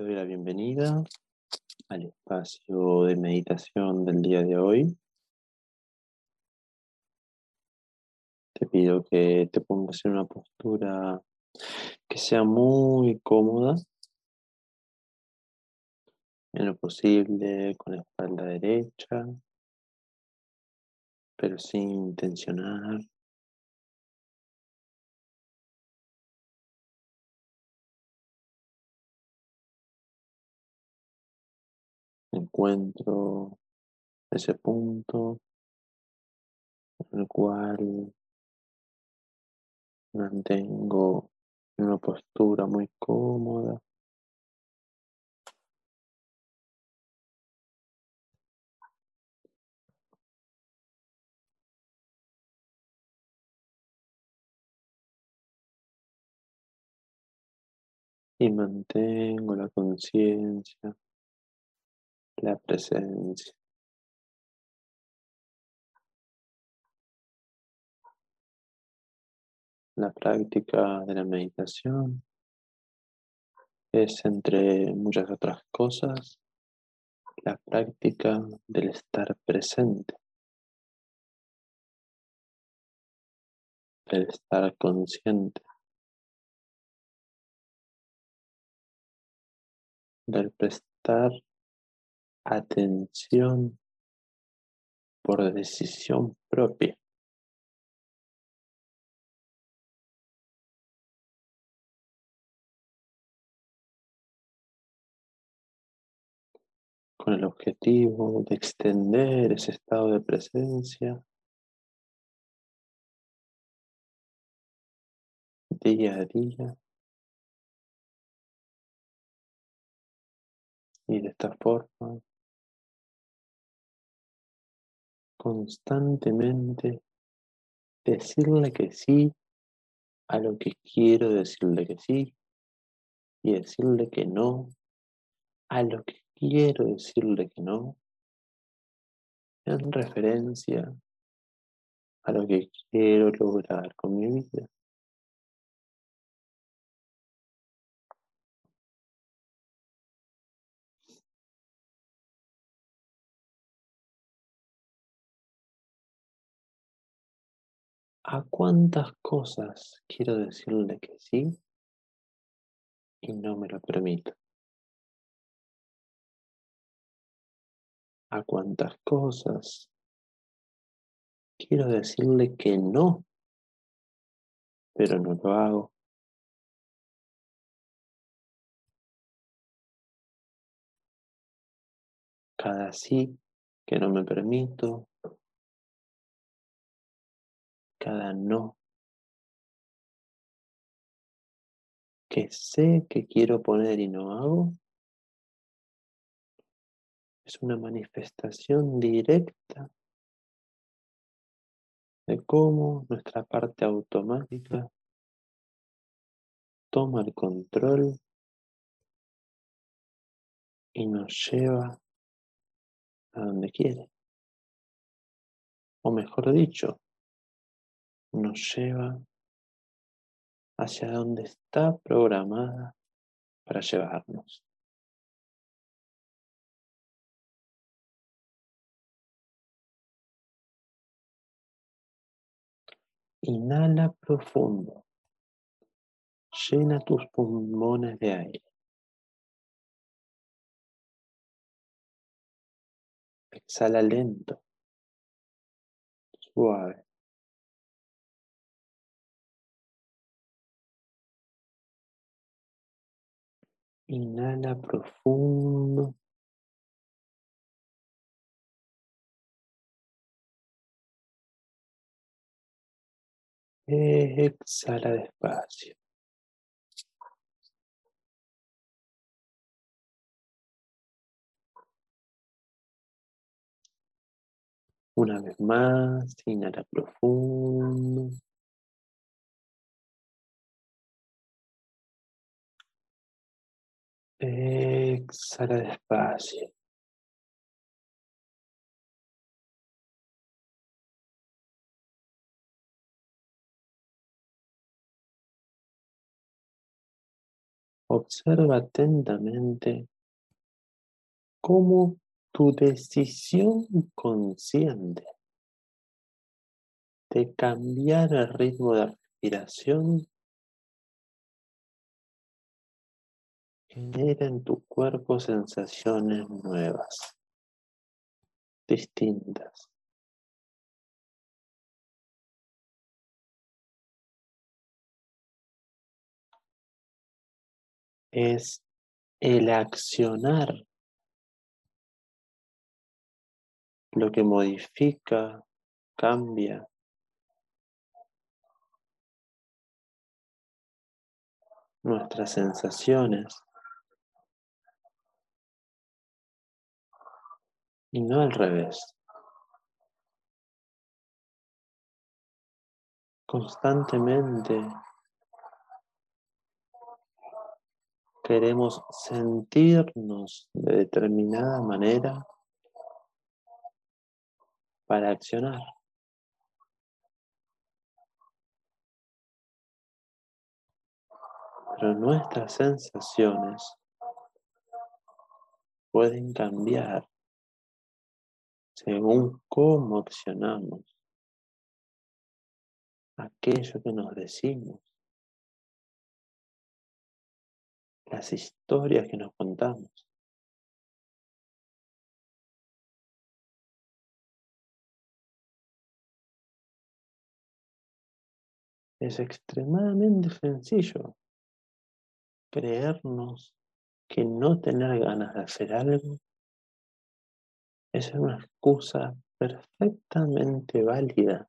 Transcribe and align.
te 0.00 0.06
doy 0.06 0.14
la 0.14 0.24
bienvenida 0.24 1.04
al 1.90 2.06
espacio 2.06 3.04
de 3.04 3.16
meditación 3.16 4.06
del 4.06 4.22
día 4.22 4.42
de 4.42 4.56
hoy. 4.56 4.96
Te 8.54 8.64
pido 8.64 9.04
que 9.04 9.50
te 9.52 9.60
pongas 9.60 10.00
en 10.06 10.12
una 10.12 10.24
postura 10.24 11.20
que 12.08 12.16
sea 12.16 12.44
muy 12.44 13.20
cómoda, 13.22 13.74
en 16.54 16.64
lo 16.64 16.78
posible 16.78 17.76
con 17.76 17.96
la 17.96 18.00
espalda 18.00 18.44
derecha, 18.44 19.26
pero 21.36 21.58
sin 21.58 22.16
tensionar. 22.16 23.00
Encuentro 32.32 33.58
ese 34.30 34.54
punto 34.54 35.38
en 36.98 37.20
el 37.20 37.28
cual 37.28 38.12
mantengo 40.12 41.30
una 41.78 41.96
postura 41.98 42.66
muy 42.66 42.88
cómoda. 42.98 43.80
Y 58.38 58.48
mantengo 58.50 59.54
la 59.54 59.68
conciencia 59.68 60.96
la 62.42 62.56
presencia. 62.56 63.52
La 69.96 70.10
práctica 70.12 71.04
de 71.06 71.14
la 71.14 71.24
meditación 71.24 72.22
es, 73.92 74.24
entre 74.24 74.94
muchas 74.94 75.30
otras 75.30 75.62
cosas, 75.70 76.38
la 77.44 77.56
práctica 77.58 78.40
del 78.66 78.90
estar 78.90 79.36
presente, 79.44 80.14
el 84.06 84.22
estar 84.22 84.74
consciente, 84.78 85.60
del 90.26 90.50
prestar 90.52 91.30
atención 92.56 93.78
por 95.22 95.52
decisión 95.52 96.36
propia. 96.48 96.96
con 107.16 107.34
el 107.34 107.44
objetivo 107.44 108.42
de 108.48 108.56
extender 108.56 109.52
ese 109.52 109.72
estado 109.72 110.10
de 110.10 110.20
presencia 110.20 111.22
día 115.68 116.14
a 116.14 116.24
día 116.24 116.76
y 121.08 121.20
de 121.20 121.28
esta 121.28 121.54
forma 121.60 122.20
constantemente 125.40 127.00
decirle 128.04 128.74
que 128.74 128.90
sí 128.92 129.32
a 130.28 130.38
lo 130.38 130.58
que 130.58 130.74
quiero 130.84 131.30
decirle 131.30 131.86
que 131.86 131.96
sí 131.96 132.34
y 133.42 133.54
decirle 133.54 134.10
que 134.10 134.26
no 134.26 134.68
a 135.70 135.82
lo 135.82 136.04
que 136.04 136.22
quiero 136.34 136.84
decirle 136.84 137.48
que 137.48 137.62
no 137.62 137.96
en 139.64 139.90
referencia 139.90 140.94
a 142.24 142.32
lo 142.32 142.46
que 142.46 142.70
quiero 142.90 143.30
lograr 143.30 143.94
con 143.94 144.18
mi 144.18 144.26
vida. 144.26 144.66
¿A 158.32 158.44
cuántas 158.48 159.12
cosas 159.20 160.04
quiero 160.06 160.36
decirle 160.36 161.00
que 161.00 161.18
sí 161.18 161.50
y 163.20 163.32
no 163.32 163.56
me 163.56 163.66
lo 163.66 163.80
permito? 163.80 164.32
¿A 168.30 168.44
cuántas 168.44 168.96
cosas 169.02 169.90
quiero 171.58 171.88
decirle 171.88 172.54
que 172.54 172.78
no, 172.78 173.24
pero 174.94 175.18
no 175.18 175.34
lo 175.34 175.52
hago? 175.52 175.92
Cada 182.56 182.92
sí 182.92 183.36
que 183.84 183.98
no 183.98 184.08
me 184.10 184.22
permito 184.22 185.09
cada 188.00 188.32
no 188.32 188.78
que 192.30 192.48
sé 192.50 193.06
que 193.10 193.26
quiero 193.26 193.60
poner 193.60 194.00
y 194.00 194.08
no 194.08 194.32
hago 194.32 194.74
es 197.44 197.60
una 197.60 197.76
manifestación 197.76 198.98
directa 198.98 199.90
de 202.26 202.42
cómo 202.44 203.04
nuestra 203.08 203.42
parte 203.42 203.84
automática 203.84 204.88
toma 206.88 207.22
el 207.22 207.34
control 207.34 208.18
y 210.92 211.06
nos 211.06 211.50
lleva 211.50 212.00
a 213.32 213.40
donde 213.40 213.70
quiere. 213.70 214.10
O 216.02 216.12
mejor 216.12 216.52
dicho, 216.52 217.00
nos 218.32 218.74
lleva 218.74 219.20
hacia 220.78 221.10
donde 221.10 221.42
está 221.42 221.96
programada 221.98 222.96
para 223.64 223.80
llevarnos. 223.80 224.64
Inhala 233.42 234.12
profundo. 234.12 235.04
Llena 236.52 237.00
tus 237.00 237.26
pulmones 237.32 238.18
de 238.18 238.32
aire. 238.32 238.64
Exhala 243.50 244.02
lento, 244.02 244.62
suave. 246.38 247.09
Inhala 254.16 254.74
profundo. 254.74 256.14
Exhala 263.86 265.10
despacio. 265.12 265.94
Una 275.14 275.40
vez 275.40 275.60
más, 275.60 276.34
inhala 276.46 276.82
profundo. 276.90 278.30
Exhala 284.40 285.76
despacio. 285.80 286.72
Observa 298.08 298.78
atentamente 298.78 300.08
cómo 301.60 302.16
tu 302.50 302.72
decisión 302.72 303.86
consciente 304.14 305.24
de 307.28 307.54
cambiar 307.54 308.32
el 308.32 308.48
ritmo 308.54 308.94
de 308.94 309.06
respiración 309.06 310.29
genera 313.90 314.46
en 314.46 314.62
tu 314.62 314.84
cuerpo 314.86 315.40
sensaciones 315.40 316.48
nuevas, 316.48 317.36
distintas. 318.86 319.90
Es 328.30 328.80
el 329.40 329.70
accionar 329.70 330.86
lo 334.12 334.30
que 334.30 334.44
modifica, 334.44 335.64
cambia 336.16 336.86
nuestras 342.02 342.52
sensaciones 342.52 343.60
y 348.12 348.20
no 348.20 348.40
al 348.40 348.50
revés. 348.50 349.16
Constantemente 353.46 354.80
queremos 358.44 359.02
sentirnos 359.10 360.68
de 360.72 360.96
determinada 360.96 361.80
manera 361.82 362.46
para 365.06 365.30
accionar. 365.30 365.80
Pero 371.96 372.14
nuestras 372.14 372.72
sensaciones 372.72 373.94
pueden 376.10 376.52
cambiar 376.52 377.29
según 379.04 379.62
cómo 379.66 380.18
accionamos 380.18 381.16
aquello 383.36 384.02
que 384.02 384.12
nos 384.12 384.34
decimos, 384.34 385.00
las 388.26 388.52
historias 388.52 389.26
que 389.26 389.38
nos 389.38 389.54
contamos. 389.54 390.10
Es 399.18 399.38
extremadamente 399.38 400.50
sencillo 400.50 401.36
creernos 402.70 403.74
que 404.28 404.44
no 404.44 404.78
tener 404.80 405.18
ganas 405.20 405.54
de 405.54 405.60
hacer 405.60 405.94
algo 405.94 406.38
es 408.12 408.32
una 408.34 408.56
excusa 408.56 409.36
perfectamente 409.58 411.02
válida 411.02 411.68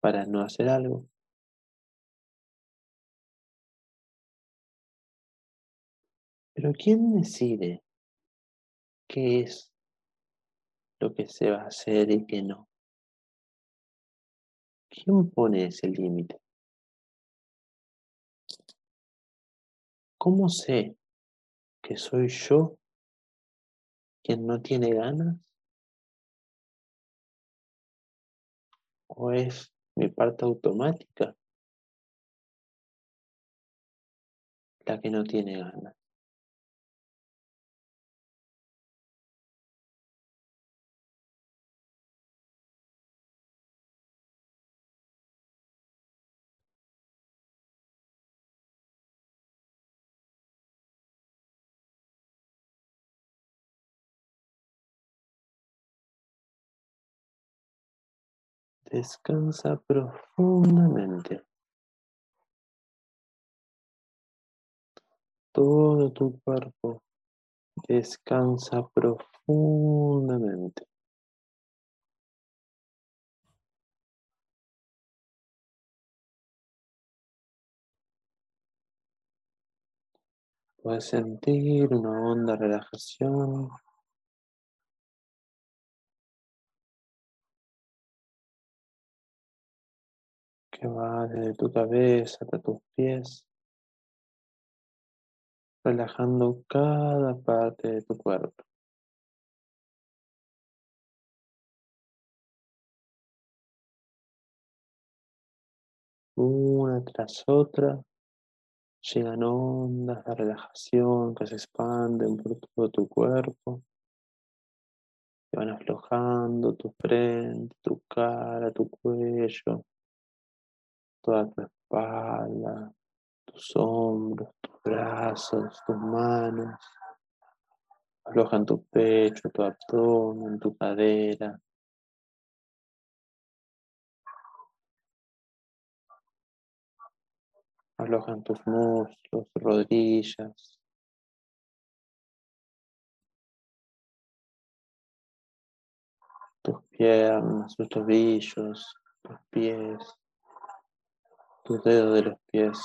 para 0.00 0.26
no 0.26 0.40
hacer 0.40 0.68
algo. 0.68 1.06
Pero 6.54 6.72
¿quién 6.72 7.14
decide 7.20 7.82
qué 9.08 9.40
es 9.40 9.72
lo 11.00 11.12
que 11.14 11.26
se 11.26 11.50
va 11.50 11.62
a 11.62 11.66
hacer 11.66 12.10
y 12.10 12.26
qué 12.26 12.42
no? 12.42 12.68
¿Quién 14.88 15.30
pone 15.30 15.66
ese 15.66 15.88
límite? 15.88 16.38
¿Cómo 20.18 20.48
sé 20.48 20.96
que 21.82 21.96
soy 21.96 22.28
yo 22.28 22.76
quien 24.22 24.46
no 24.46 24.60
tiene 24.62 24.94
ganas? 24.94 25.36
¿O 29.08 29.30
es 29.32 29.72
mi 29.94 30.08
parte 30.08 30.44
automática 30.44 31.36
la 34.86 35.00
que 35.00 35.10
no 35.10 35.24
tiene 35.24 35.58
ganas? 35.58 36.01
Descansa 58.92 59.80
profundamente. 59.86 61.42
Todo 65.50 66.12
tu 66.12 66.38
cuerpo 66.40 67.02
descansa 67.88 68.86
profundamente. 68.92 70.86
Puedes 80.82 81.06
sentir 81.06 81.94
una 81.94 82.10
honda 82.10 82.56
relajación 82.56 83.70
que 90.82 90.88
va 90.88 91.28
desde 91.28 91.54
tu 91.54 91.70
cabeza 91.72 92.38
hasta 92.40 92.58
tus 92.58 92.78
pies, 92.96 93.46
relajando 95.84 96.64
cada 96.68 97.38
parte 97.38 97.88
de 97.88 98.02
tu 98.02 98.18
cuerpo. 98.18 98.64
Una 106.34 107.04
tras 107.04 107.44
otra 107.46 108.02
llegan 109.02 109.44
ondas 109.44 110.24
de 110.24 110.34
relajación 110.34 111.34
que 111.36 111.46
se 111.46 111.54
expanden 111.54 112.36
por 112.38 112.58
todo 112.58 112.90
tu 112.90 113.08
cuerpo, 113.08 113.82
que 115.48 115.58
van 115.58 115.70
aflojando 115.70 116.74
tu 116.74 116.90
frente, 116.98 117.76
tu 117.82 118.02
cara, 118.08 118.72
tu 118.72 118.88
cuello, 118.90 119.84
toda 121.22 121.46
tu 121.46 121.62
espalda, 121.62 122.92
tus 123.46 123.76
hombros, 123.76 124.50
tus 124.60 124.82
brazos, 124.82 125.82
tus 125.86 125.96
manos. 125.96 126.80
Aflojan 128.24 128.66
tu 128.66 128.84
pecho, 128.90 129.48
tu 129.50 129.62
abdomen, 129.62 130.58
tu 130.58 130.76
cadera. 130.76 131.58
Aflojan 137.98 138.42
tus 138.42 138.60
muslos, 138.66 139.46
rodillas. 139.54 140.78
Tus 146.62 146.80
piernas, 146.90 147.76
tus 147.76 147.88
tobillos, 147.88 148.94
tus 149.22 149.38
pies 149.50 150.21
tus 151.64 151.82
dedos 151.82 152.14
de 152.14 152.22
los 152.22 152.38
pies. 152.50 152.78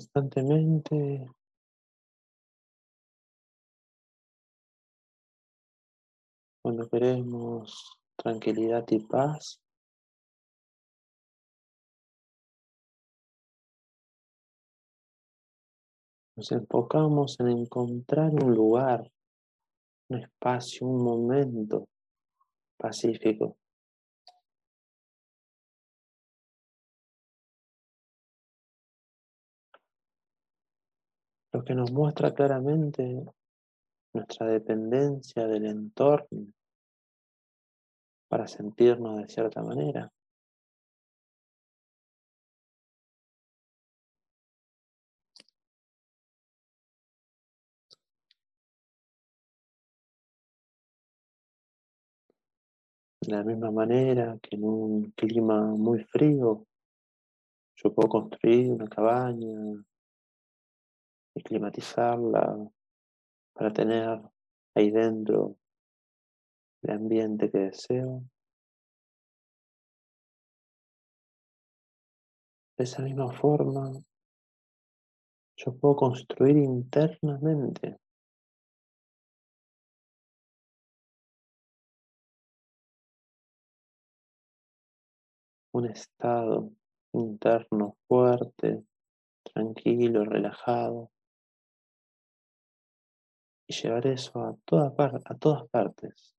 Constantemente 0.00 1.26
cuando 6.62 6.88
queremos 6.88 7.98
tranquilidad 8.16 8.84
y 8.88 9.00
paz, 9.00 9.60
nos 16.36 16.50
enfocamos 16.52 17.38
en 17.40 17.48
encontrar 17.48 18.30
un 18.30 18.54
lugar, 18.54 19.10
un 20.08 20.18
espacio, 20.18 20.86
un 20.86 21.04
momento 21.04 21.88
pacífico. 22.78 23.59
Lo 31.52 31.64
que 31.64 31.74
nos 31.74 31.90
muestra 31.90 32.32
claramente 32.32 33.24
nuestra 34.12 34.46
dependencia 34.46 35.46
del 35.48 35.66
entorno 35.66 36.46
para 38.28 38.46
sentirnos 38.46 39.18
de 39.18 39.28
cierta 39.28 39.60
manera. 39.60 40.12
De 53.20 53.32
la 53.32 53.42
misma 53.42 53.72
manera 53.72 54.38
que 54.40 54.54
en 54.54 54.64
un 54.64 55.10
clima 55.10 55.62
muy 55.62 56.04
frío, 56.04 56.64
yo 57.74 57.92
puedo 57.92 58.08
construir 58.08 58.70
una 58.70 58.88
cabaña 58.88 59.84
y 61.34 61.42
climatizarla 61.42 62.70
para 63.52 63.72
tener 63.72 64.20
ahí 64.74 64.90
dentro 64.90 65.56
el 66.82 66.90
ambiente 66.90 67.50
que 67.50 67.58
deseo. 67.58 68.22
De 72.76 72.84
esa 72.84 73.02
misma 73.02 73.30
forma, 73.32 73.92
yo 75.56 75.76
puedo 75.76 75.96
construir 75.96 76.56
internamente 76.56 77.98
un 85.72 85.86
estado 85.86 86.72
interno 87.12 87.96
fuerte, 88.08 88.82
tranquilo, 89.52 90.24
relajado, 90.24 91.10
y 93.70 93.72
llevar 93.72 94.04
eso 94.08 94.40
a, 94.40 94.56
toda 94.64 94.92
a 94.98 95.34
todas 95.36 95.68
partes. 95.68 96.34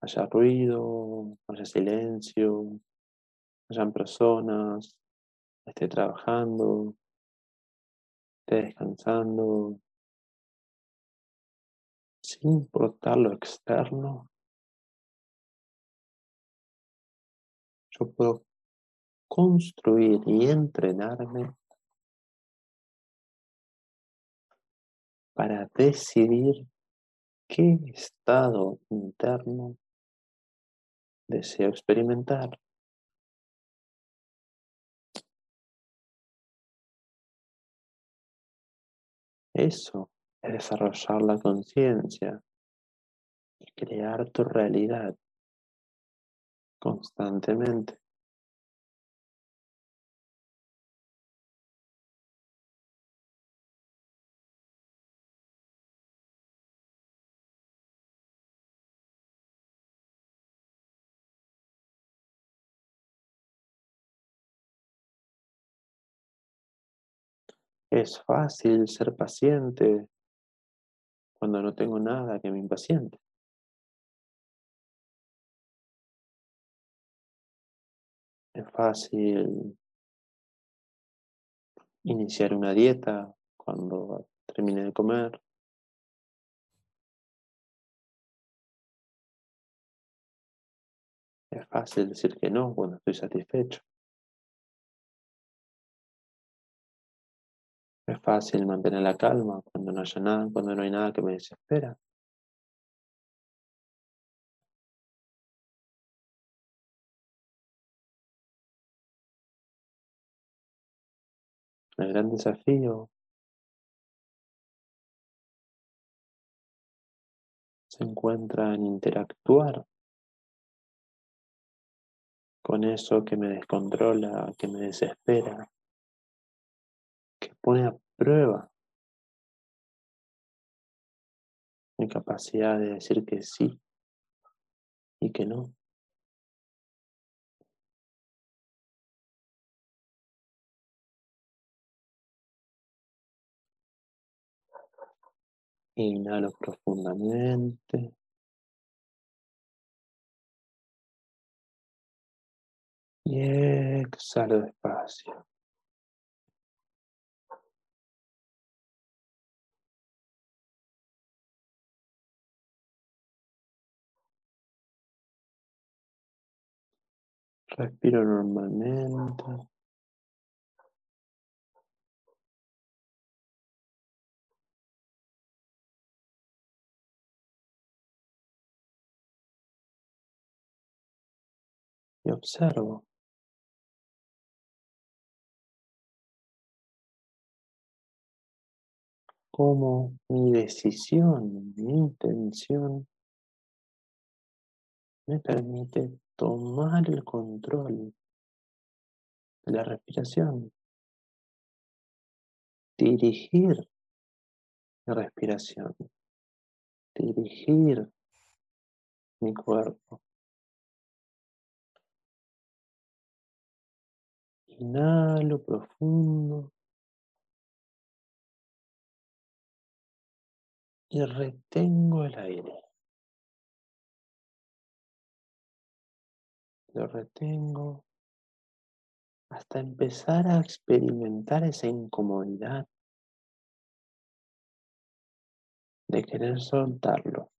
Haya 0.00 0.26
ruido, 0.26 1.36
haya 1.48 1.64
silencio, 1.64 2.78
hayan 3.68 3.92
personas, 3.92 4.96
esté 5.64 5.88
trabajando, 5.88 6.94
esté 8.42 8.66
descansando, 8.66 9.80
sin 12.22 12.52
importar 12.52 13.16
lo 13.16 13.32
externo, 13.32 14.30
yo 17.90 18.08
puedo 18.12 18.44
construir 19.26 20.20
y 20.26 20.48
entrenarme 20.48 21.52
para 25.36 25.68
decidir 25.74 26.66
qué 27.46 27.78
estado 27.94 28.78
interno 28.88 29.76
deseo 31.28 31.68
experimentar. 31.68 32.58
Eso 39.52 40.10
es 40.42 40.52
desarrollar 40.52 41.20
la 41.22 41.38
conciencia 41.38 42.40
y 43.60 43.72
crear 43.72 44.30
tu 44.30 44.42
realidad 44.44 45.14
constantemente. 46.78 48.05
Es 67.90 68.20
fácil 68.24 68.88
ser 68.88 69.14
paciente 69.14 70.08
cuando 71.38 71.62
no 71.62 71.74
tengo 71.74 72.00
nada 72.00 72.40
que 72.40 72.50
me 72.50 72.58
impaciente. 72.58 73.18
Es 78.54 78.68
fácil 78.70 79.78
iniciar 82.04 82.54
una 82.54 82.72
dieta 82.72 83.34
cuando 83.56 84.26
termine 84.46 84.84
de 84.84 84.92
comer. 84.92 85.40
Es 91.50 91.66
fácil 91.68 92.08
decir 92.08 92.38
que 92.38 92.50
no 92.50 92.74
cuando 92.74 92.96
estoy 92.96 93.14
satisfecho. 93.14 93.80
Es 98.06 98.20
fácil 98.20 98.66
mantener 98.66 99.02
la 99.02 99.16
calma 99.16 99.60
cuando 99.62 99.92
no 99.92 100.00
haya 100.00 100.20
nada, 100.20 100.48
cuando 100.52 100.74
no 100.74 100.82
hay 100.82 100.90
nada 100.90 101.12
que 101.12 101.22
me 101.22 101.32
desespera. 101.32 101.98
El 111.98 112.08
gran 112.12 112.30
desafío 112.30 113.10
se 117.88 118.04
encuentra 118.04 118.74
en 118.74 118.86
interactuar 118.86 119.84
con 122.62 122.84
eso 122.84 123.24
que 123.24 123.36
me 123.36 123.48
descontrola, 123.48 124.52
que 124.58 124.68
me 124.68 124.80
desespera, 124.80 125.70
pone 127.66 127.84
a 127.84 127.96
prueba 128.14 128.70
mi 131.98 132.06
capacidad 132.06 132.78
de 132.78 132.94
decir 132.94 133.24
que 133.24 133.42
sí 133.42 133.80
y 135.20 135.32
que 135.32 135.44
no. 135.44 135.74
Inhalo 145.96 146.52
profundamente. 146.52 148.14
Y 153.24 153.40
exhalo 153.40 154.60
despacio. 154.60 155.44
Respiro 167.76 168.24
normalmente. 168.24 169.44
Y 182.24 182.30
observo. 182.30 183.04
cómo 189.56 190.18
mi 190.28 190.52
decisión, 190.52 191.72
mi 191.76 191.96
intención 191.96 193.06
me 195.26 195.38
permite 195.40 196.18
tomar 196.36 197.08
el 197.08 197.24
control 197.24 198.14
de 199.64 199.72
la 199.72 199.82
respiración. 199.82 200.72
Dirigir 202.98 203.88
la 205.06 205.14
respiración. 205.14 205.94
Dirigir 207.14 208.10
mi 209.40 209.54
cuerpo. 209.54 210.20
Inhalo 214.68 215.62
profundo. 215.62 216.72
Y 221.08 221.24
retengo 221.24 222.24
el 222.24 222.34
aire. 222.34 222.85
Lo 226.96 227.06
retengo 227.08 228.06
hasta 229.50 229.80
empezar 229.80 230.46
a 230.46 230.60
experimentar 230.60 231.62
esa 231.62 231.88
incomodidad 231.88 232.86
de 236.08 236.22
querer 236.24 236.58
soltarlo. 236.58 237.50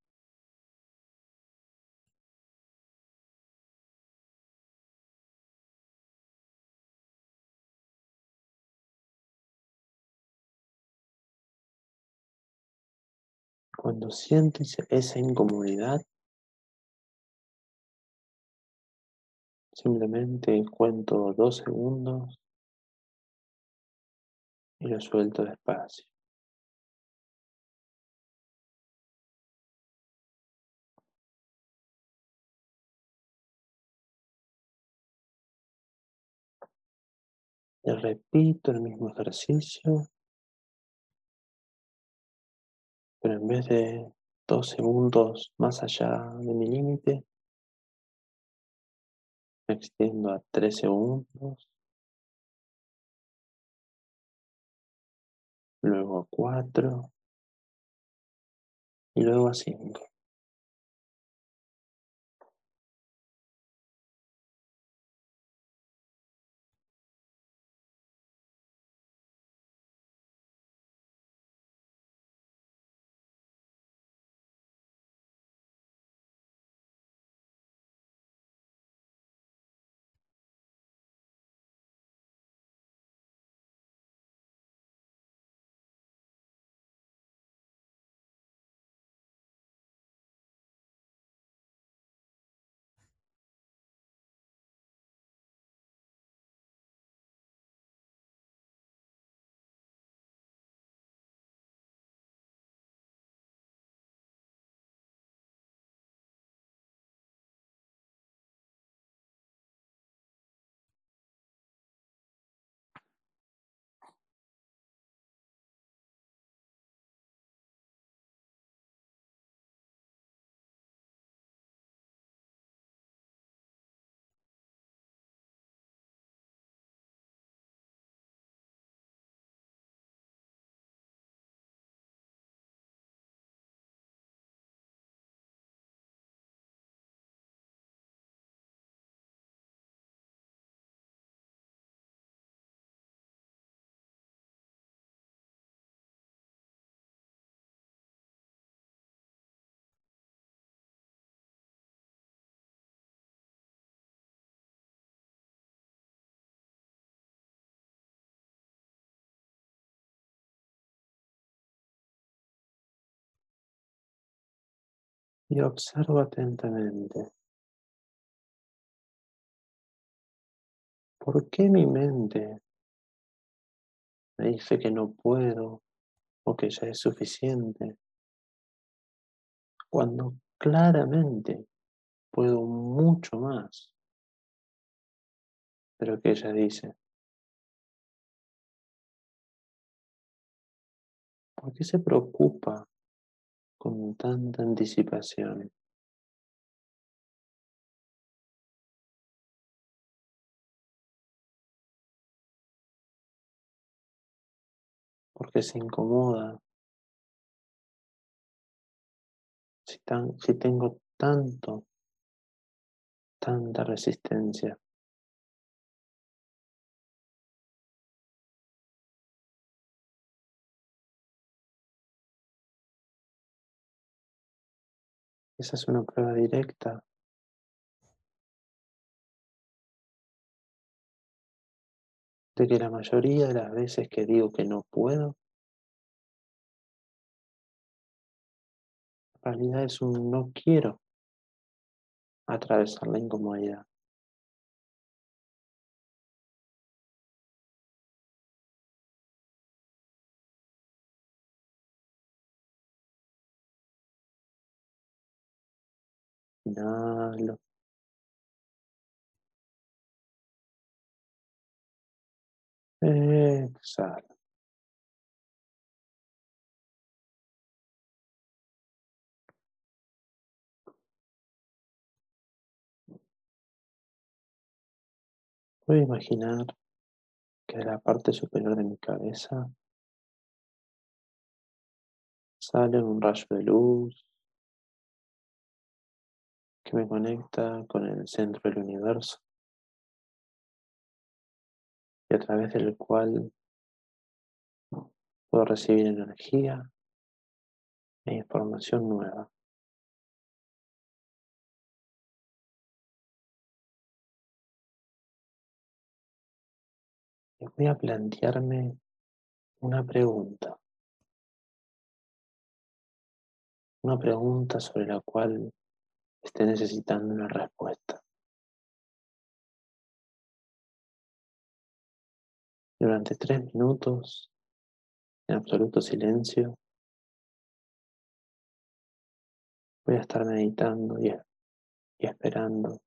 Cuando 13.78 14.10
sientes 14.10 14.78
esa 14.90 15.20
incomodidad, 15.20 16.02
simplemente 19.82 20.66
cuento 20.66 21.34
dos 21.34 21.58
segundos 21.58 22.40
y 24.80 24.88
lo 24.88 25.00
suelto 25.00 25.44
despacio. 25.44 26.06
Repito 37.84 38.72
el 38.72 38.82
mismo 38.82 39.10
ejercicio 39.10 40.10
pero 43.20 43.36
en 43.36 43.48
vez 43.48 43.66
de 43.68 44.12
dos 44.48 44.70
segundos 44.70 45.52
más 45.58 45.84
allá 45.84 46.32
de 46.40 46.54
mi 46.54 46.68
límite, 46.68 47.26
extiendo 49.68 50.32
a 50.32 50.42
tres 50.52 50.78
segundos, 50.78 51.68
luego 55.82 56.20
a 56.20 56.28
cuatro 56.30 57.12
y 59.16 59.24
luego 59.24 59.50
a 59.50 59.54
cinco. 59.54 60.07
Y 165.50 165.62
observo 165.62 166.20
atentamente. 166.20 167.32
¿Por 171.18 171.50
qué 171.50 171.70
mi 171.70 171.86
mente 171.86 172.62
me 174.38 174.50
dice 174.50 174.78
que 174.80 174.92
no 174.92 175.12
puedo 175.12 175.82
o 176.44 176.56
que 176.56 176.70
ya 176.70 176.88
es 176.88 177.00
suficiente? 177.00 177.98
Cuando 179.90 180.36
claramente 180.58 181.66
puedo 182.32 182.62
mucho 182.62 183.38
más 183.40 183.94
de 186.00 186.06
lo 186.06 186.22
que 186.22 186.32
ella 186.32 186.52
dice. 186.52 186.94
¿Por 191.56 191.74
qué 191.74 191.84
se 191.84 192.00
preocupa 192.00 192.88
con 193.88 194.16
tanta 194.16 194.64
anticipación. 194.64 195.72
Porque 205.32 205.62
se 205.62 205.78
incomoda. 205.78 206.60
Si, 209.86 210.00
tan, 210.00 210.38
si 210.38 210.54
tengo 210.56 210.98
tanto, 211.16 211.86
tanta 213.40 213.86
resistencia. 213.86 214.78
Esa 225.58 225.76
es 225.76 225.88
una 225.88 226.04
prueba 226.04 226.34
directa. 226.34 227.04
De 232.56 232.68
que 232.68 232.78
la 232.78 232.90
mayoría 232.90 233.48
de 233.48 233.54
las 233.56 233.72
veces 233.72 234.08
que 234.10 234.26
digo 234.26 234.52
que 234.52 234.66
no 234.66 234.84
puedo, 234.90 235.36
en 239.36 239.42
realidad 239.42 239.84
es 239.84 240.02
un 240.02 240.30
no 240.30 240.52
quiero 240.54 241.00
atravesar 242.48 243.08
la 243.08 243.20
incomodidad. 243.20 243.86
Inhalo. 256.68 257.58
Voy 275.88 276.00
a 276.00 276.04
imaginar 276.04 276.66
que 277.66 277.78
la 277.78 277.98
parte 278.00 278.34
superior 278.34 278.76
de 278.76 278.84
mi 278.84 278.98
cabeza 278.98 279.70
sale 282.60 283.02
un 283.02 283.22
rayo 283.22 283.46
de 283.50 283.64
luz 283.64 284.26
que 286.88 286.96
me 286.96 287.08
conecta 287.08 287.86
con 287.88 288.06
el 288.06 288.28
centro 288.30 288.62
del 288.64 288.80
universo 288.80 289.40
y 292.30 292.36
a 292.36 292.40
través 292.40 292.74
del 292.74 292.96
cual 292.96 293.52
puedo 295.50 295.66
recibir 295.66 296.08
energía 296.08 296.90
e 298.26 298.36
información 298.36 299.10
nueva. 299.10 299.50
Voy 307.60 307.88
a 307.88 307.98
plantearme 307.98 308.98
una 309.82 310.06
pregunta. 310.06 310.80
Una 314.04 314.18
pregunta 314.18 314.80
sobre 314.80 315.06
la 315.06 315.20
cual 315.20 315.74
esté 316.48 316.66
necesitando 316.66 317.34
una 317.34 317.48
respuesta. 317.48 318.22
Durante 323.00 323.36
tres 323.36 323.64
minutos, 323.74 324.52
en 325.48 325.58
absoluto 325.58 326.02
silencio, 326.02 326.78
voy 330.06 330.16
a 330.16 330.22
estar 330.22 330.46
meditando 330.46 331.20
y, 331.20 331.30
y 332.20 332.26
esperando 332.26 332.98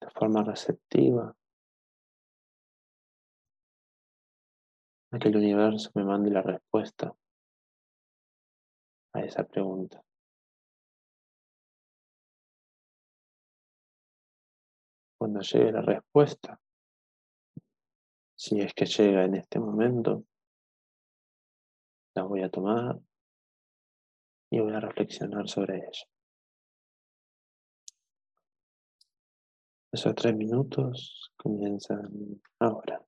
de 0.00 0.10
forma 0.10 0.42
receptiva 0.42 1.34
a 5.12 5.18
que 5.18 5.28
el 5.28 5.36
universo 5.36 5.90
me 5.94 6.04
mande 6.04 6.30
la 6.30 6.42
respuesta 6.42 7.14
a 9.14 9.20
esa 9.20 9.44
pregunta. 9.44 10.02
Cuando 15.20 15.40
llegue 15.42 15.70
la 15.70 15.82
respuesta, 15.82 16.58
si 18.34 18.58
es 18.58 18.72
que 18.72 18.86
llega 18.86 19.26
en 19.26 19.34
este 19.34 19.60
momento, 19.60 20.24
la 22.14 22.22
voy 22.22 22.42
a 22.42 22.48
tomar 22.48 22.98
y 24.50 24.60
voy 24.60 24.72
a 24.72 24.80
reflexionar 24.80 25.46
sobre 25.46 25.76
ella. 25.76 26.08
Esos 29.92 30.14
tres 30.14 30.34
minutos 30.34 31.30
comienzan 31.36 32.40
ahora. 32.58 33.04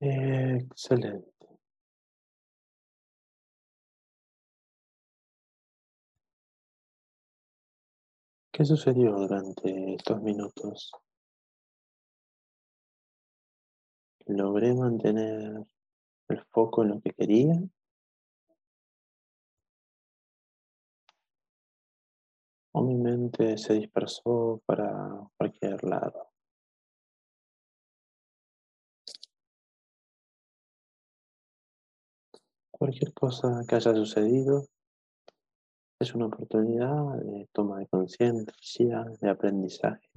Excelente. 0.00 1.30
¿Qué 8.52 8.64
sucedió 8.64 9.12
durante 9.16 9.94
estos 9.94 10.22
minutos? 10.22 10.92
¿Logré 14.26 14.72
mantener 14.74 15.64
el 16.28 16.44
foco 16.52 16.82
en 16.84 16.90
lo 16.90 17.00
que 17.00 17.12
quería? 17.12 17.54
¿O 22.72 22.82
mi 22.82 22.96
mente 22.96 23.56
se 23.58 23.74
dispersó 23.74 24.60
para 24.66 24.88
cualquier 25.36 25.82
lado? 25.84 26.29
Cualquier 32.80 33.12
cosa 33.12 33.62
que 33.68 33.74
haya 33.74 33.94
sucedido 33.94 34.66
es 36.00 36.14
una 36.14 36.28
oportunidad 36.28 37.18
de 37.18 37.46
toma 37.52 37.78
de 37.78 37.86
conciencia, 37.88 39.04
de 39.20 39.28
aprendizaje. 39.28 40.08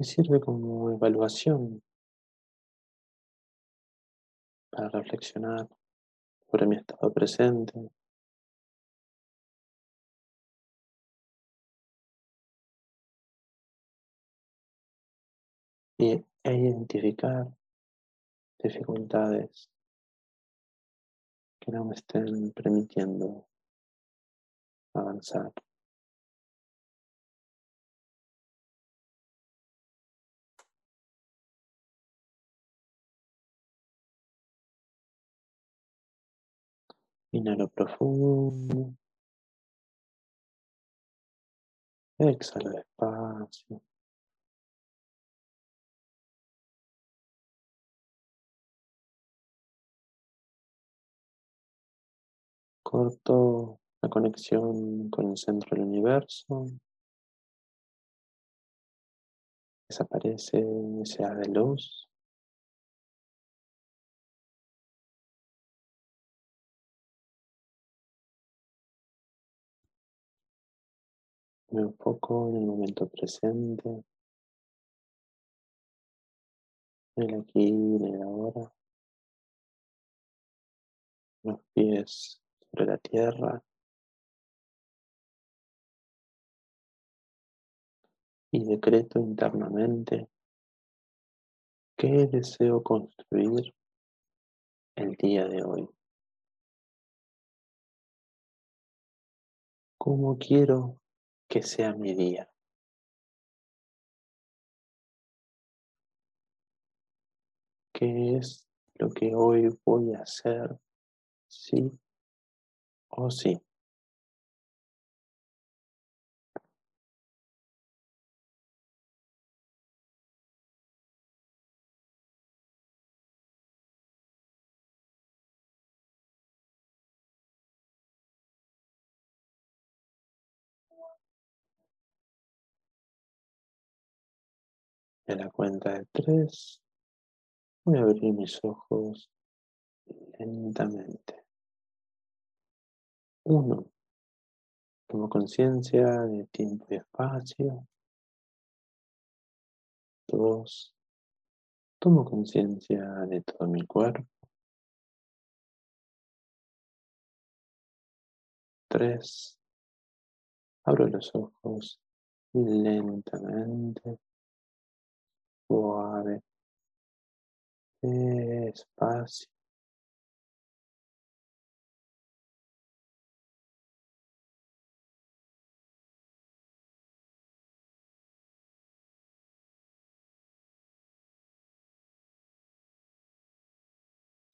Me 0.00 0.04
sirve 0.04 0.40
como 0.40 0.90
evaluación 0.90 1.80
para 4.70 4.88
reflexionar 4.88 5.68
sobre 6.50 6.66
mi 6.66 6.74
estado 6.74 7.12
presente. 7.12 7.88
Y, 15.98 16.24
e 16.46 16.54
identificar 16.54 17.44
dificultades 18.62 19.68
que 21.60 21.72
no 21.72 21.84
me 21.84 21.94
estén 21.94 22.52
permitiendo 22.52 23.26
avanzar. 24.94 25.52
Inhalo 37.32 37.68
profundo. 37.68 38.96
Exhalo 42.18 42.70
despacio. 42.70 43.85
Corto 52.88 53.80
la 54.00 54.08
conexión 54.08 55.10
con 55.10 55.30
el 55.30 55.36
centro 55.36 55.70
del 55.76 55.88
universo. 55.88 56.66
Desaparece 59.88 60.64
ese 61.02 61.24
haz 61.24 61.36
de 61.36 61.48
luz. 61.48 62.08
Me 71.72 71.82
enfoco 71.82 72.50
en 72.50 72.56
el 72.56 72.66
momento 72.66 73.08
presente, 73.08 74.04
en 77.16 77.30
el 77.30 77.40
aquí 77.40 77.68
en 77.68 78.04
el 78.04 78.22
ahora. 78.22 78.72
Los 81.42 81.60
pies 81.74 82.45
sobre 82.76 82.86
la 82.86 82.98
tierra. 82.98 83.62
Y 88.52 88.64
decreto 88.64 89.18
internamente 89.18 90.28
qué 91.96 92.26
deseo 92.26 92.82
construir 92.82 93.74
el 94.94 95.12
día 95.16 95.46
de 95.46 95.62
hoy. 95.62 95.88
¿Cómo 99.98 100.38
quiero 100.38 101.00
que 101.48 101.62
sea 101.62 101.94
mi 101.94 102.14
día? 102.14 102.48
¿Qué 107.92 108.36
es 108.36 108.66
lo 108.94 109.10
que 109.10 109.34
hoy 109.34 109.68
voy 109.84 110.14
a 110.14 110.20
hacer? 110.20 110.78
Sí 111.48 111.98
o 113.16 113.30
sí. 113.30 113.60
En 135.28 135.38
la 135.38 135.50
cuenta 135.50 135.92
de 135.92 136.06
tres, 136.12 136.80
voy 137.84 137.98
a 137.98 138.02
abrir 138.02 138.32
mis 138.32 138.60
ojos 138.62 139.28
lentamente. 140.38 141.35
Uno, 143.48 143.86
tomo 145.06 145.28
conciencia 145.28 146.04
de 146.22 146.46
tiempo 146.46 146.84
y 146.90 146.96
espacio. 146.96 147.86
Dos, 150.26 150.92
tomo 152.00 152.24
conciencia 152.24 153.00
de 153.28 153.42
todo 153.42 153.68
mi 153.68 153.86
cuerpo. 153.86 154.26
Tres, 158.88 159.56
abro 160.82 161.06
los 161.06 161.32
ojos 161.36 162.00
lentamente 162.52 164.18
suave, 165.68 166.42
despacio. 168.02 169.55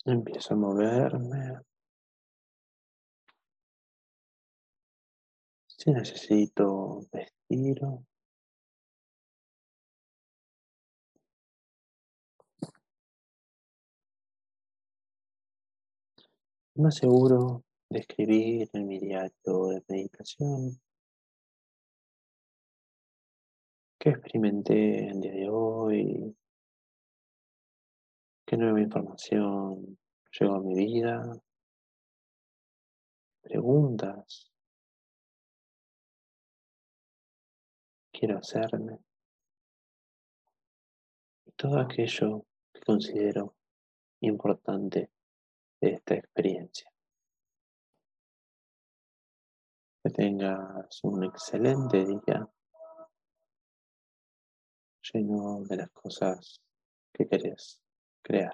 Empiezo 0.04 0.54
a 0.54 0.56
moverme. 0.56 1.60
Si 5.66 5.90
necesito 5.92 7.06
vestir, 7.12 7.80
me 16.74 16.88
aseguro 16.88 17.64
de 17.88 18.00
escribir 18.00 18.68
en 18.72 18.86
mi 18.88 18.98
diario 18.98 19.66
de 19.68 19.84
meditación. 19.88 20.80
Qué 23.98 24.10
experimenté 24.10 25.08
el 25.10 25.20
día 25.20 25.32
de 25.32 25.48
hoy, 25.48 26.36
qué 28.52 28.58
nueva 28.58 28.82
información 28.82 29.98
llegó 30.38 30.56
a 30.56 30.60
mi 30.60 30.74
vida, 30.74 31.22
preguntas. 33.40 34.52
Quiero 38.12 38.36
hacerme. 38.36 38.98
Todo 41.56 41.80
aquello 41.80 42.44
que 42.74 42.82
considero 42.82 43.56
importante 44.20 45.10
de 45.80 45.88
esta 45.88 46.16
experiencia. 46.16 46.92
Que 50.02 50.10
tengas 50.10 51.02
un 51.04 51.24
excelente 51.24 52.04
día. 52.04 52.46
Lleno 55.10 55.62
de 55.64 55.76
las 55.76 55.90
cosas 55.90 56.60
que 57.14 57.26
querés 57.26 57.81
crear. 58.24 58.52